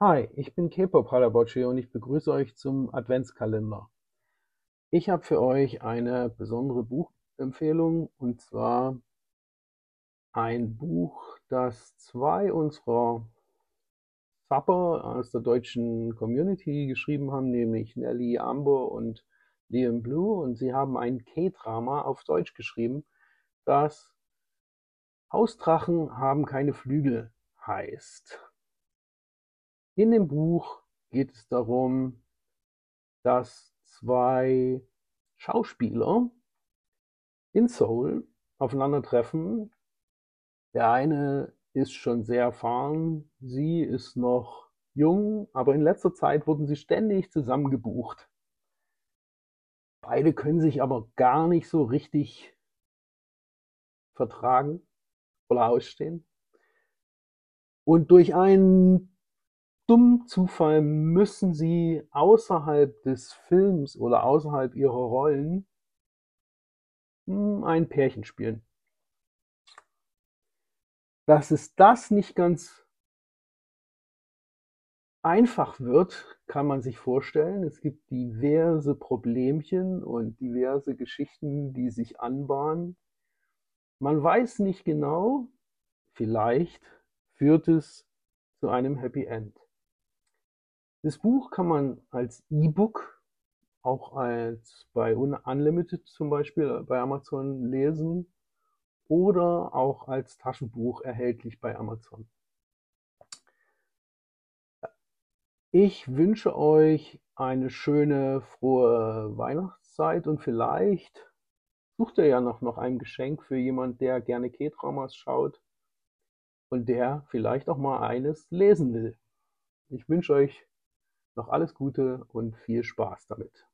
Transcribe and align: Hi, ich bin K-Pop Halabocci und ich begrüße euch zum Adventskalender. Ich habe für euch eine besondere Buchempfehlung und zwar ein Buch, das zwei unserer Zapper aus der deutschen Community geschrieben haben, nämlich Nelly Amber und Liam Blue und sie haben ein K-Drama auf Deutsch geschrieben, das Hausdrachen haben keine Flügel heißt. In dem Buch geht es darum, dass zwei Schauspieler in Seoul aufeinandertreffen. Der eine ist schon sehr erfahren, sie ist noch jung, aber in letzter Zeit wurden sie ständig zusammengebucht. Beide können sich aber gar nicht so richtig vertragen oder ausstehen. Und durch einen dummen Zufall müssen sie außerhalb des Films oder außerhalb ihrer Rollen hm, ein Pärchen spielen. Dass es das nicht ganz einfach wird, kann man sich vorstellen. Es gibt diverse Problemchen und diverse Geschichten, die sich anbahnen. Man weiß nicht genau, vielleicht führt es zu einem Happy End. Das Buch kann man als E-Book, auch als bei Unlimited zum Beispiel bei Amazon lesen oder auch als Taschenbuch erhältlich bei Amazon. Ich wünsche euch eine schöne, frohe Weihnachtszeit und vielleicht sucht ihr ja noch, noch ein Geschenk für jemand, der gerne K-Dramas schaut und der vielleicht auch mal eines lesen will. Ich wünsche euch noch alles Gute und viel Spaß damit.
Hi, 0.00 0.28
ich 0.36 0.54
bin 0.54 0.70
K-Pop 0.70 1.10
Halabocci 1.10 1.64
und 1.64 1.76
ich 1.76 1.90
begrüße 1.90 2.30
euch 2.30 2.54
zum 2.54 2.94
Adventskalender. 2.94 3.90
Ich 4.90 5.08
habe 5.08 5.24
für 5.24 5.42
euch 5.42 5.82
eine 5.82 6.28
besondere 6.28 6.84
Buchempfehlung 6.84 8.08
und 8.16 8.40
zwar 8.40 8.96
ein 10.30 10.76
Buch, 10.76 11.36
das 11.48 11.96
zwei 11.96 12.52
unserer 12.52 13.26
Zapper 14.48 15.04
aus 15.04 15.32
der 15.32 15.40
deutschen 15.40 16.14
Community 16.14 16.86
geschrieben 16.86 17.32
haben, 17.32 17.50
nämlich 17.50 17.96
Nelly 17.96 18.38
Amber 18.38 18.92
und 18.92 19.26
Liam 19.68 20.00
Blue 20.00 20.40
und 20.40 20.54
sie 20.54 20.72
haben 20.72 20.96
ein 20.96 21.24
K-Drama 21.24 22.02
auf 22.02 22.22
Deutsch 22.22 22.54
geschrieben, 22.54 23.04
das 23.64 24.14
Hausdrachen 25.32 26.16
haben 26.16 26.46
keine 26.46 26.72
Flügel 26.72 27.32
heißt. 27.66 28.47
In 29.98 30.12
dem 30.12 30.28
Buch 30.28 30.80
geht 31.10 31.32
es 31.32 31.48
darum, 31.48 32.22
dass 33.24 33.74
zwei 33.82 34.80
Schauspieler 35.38 36.30
in 37.52 37.66
Seoul 37.66 38.24
aufeinandertreffen. 38.58 39.74
Der 40.72 40.92
eine 40.92 41.52
ist 41.72 41.94
schon 41.94 42.22
sehr 42.22 42.42
erfahren, 42.42 43.28
sie 43.40 43.80
ist 43.80 44.14
noch 44.14 44.70
jung, 44.94 45.48
aber 45.52 45.74
in 45.74 45.82
letzter 45.82 46.14
Zeit 46.14 46.46
wurden 46.46 46.68
sie 46.68 46.76
ständig 46.76 47.32
zusammengebucht. 47.32 48.30
Beide 50.00 50.32
können 50.32 50.60
sich 50.60 50.80
aber 50.80 51.10
gar 51.16 51.48
nicht 51.48 51.68
so 51.68 51.82
richtig 51.82 52.56
vertragen 54.14 54.86
oder 55.48 55.66
ausstehen. 55.66 56.24
Und 57.82 58.12
durch 58.12 58.36
einen 58.36 59.17
dummen 59.88 60.26
Zufall 60.26 60.82
müssen 60.82 61.54
sie 61.54 62.06
außerhalb 62.10 63.02
des 63.02 63.32
Films 63.32 63.96
oder 63.96 64.22
außerhalb 64.24 64.74
ihrer 64.74 64.92
Rollen 64.92 65.66
hm, 67.26 67.64
ein 67.64 67.88
Pärchen 67.88 68.24
spielen. 68.24 68.62
Dass 71.26 71.50
es 71.50 71.74
das 71.74 72.10
nicht 72.10 72.34
ganz 72.34 72.86
einfach 75.22 75.80
wird, 75.80 76.38
kann 76.46 76.66
man 76.66 76.80
sich 76.80 76.98
vorstellen. 76.98 77.64
Es 77.64 77.80
gibt 77.80 78.10
diverse 78.10 78.94
Problemchen 78.94 80.02
und 80.02 80.40
diverse 80.40 80.96
Geschichten, 80.96 81.72
die 81.72 81.90
sich 81.90 82.20
anbahnen. 82.20 82.96
Man 84.00 84.22
weiß 84.22 84.60
nicht 84.60 84.84
genau, 84.84 85.48
vielleicht 86.14 86.82
führt 87.34 87.68
es 87.68 88.06
zu 88.60 88.68
einem 88.68 88.96
Happy 88.96 89.24
End. 89.24 89.67
Das 91.02 91.16
Buch 91.18 91.50
kann 91.52 91.68
man 91.68 92.00
als 92.10 92.44
E-Book, 92.50 93.22
auch 93.82 94.16
als 94.16 94.86
bei 94.92 95.16
Unlimited 95.16 96.04
zum 96.08 96.28
Beispiel 96.28 96.82
bei 96.82 96.98
Amazon 96.98 97.70
lesen 97.70 98.32
oder 99.06 99.74
auch 99.74 100.08
als 100.08 100.38
Taschenbuch 100.38 101.02
erhältlich 101.02 101.60
bei 101.60 101.76
Amazon. 101.76 102.28
Ich 105.70 106.08
wünsche 106.08 106.56
euch 106.56 107.20
eine 107.36 107.70
schöne, 107.70 108.40
frohe 108.40 109.36
Weihnachtszeit 109.38 110.26
und 110.26 110.40
vielleicht 110.40 111.30
sucht 111.96 112.18
ihr 112.18 112.26
ja 112.26 112.40
noch, 112.40 112.60
noch 112.60 112.76
ein 112.76 112.98
Geschenk 112.98 113.44
für 113.44 113.56
jemand, 113.56 114.00
der 114.00 114.20
gerne 114.20 114.50
K-Dramas 114.50 115.14
schaut 115.14 115.60
und 116.70 116.88
der 116.88 117.24
vielleicht 117.28 117.68
auch 117.68 117.78
mal 117.78 118.00
eines 118.04 118.50
lesen 118.50 118.92
will. 118.94 119.16
Ich 119.90 120.08
wünsche 120.08 120.34
euch 120.34 120.66
noch 121.38 121.48
alles 121.48 121.72
Gute 121.74 122.26
und 122.28 122.56
viel 122.56 122.84
Spaß 122.84 123.26
damit. 123.28 123.66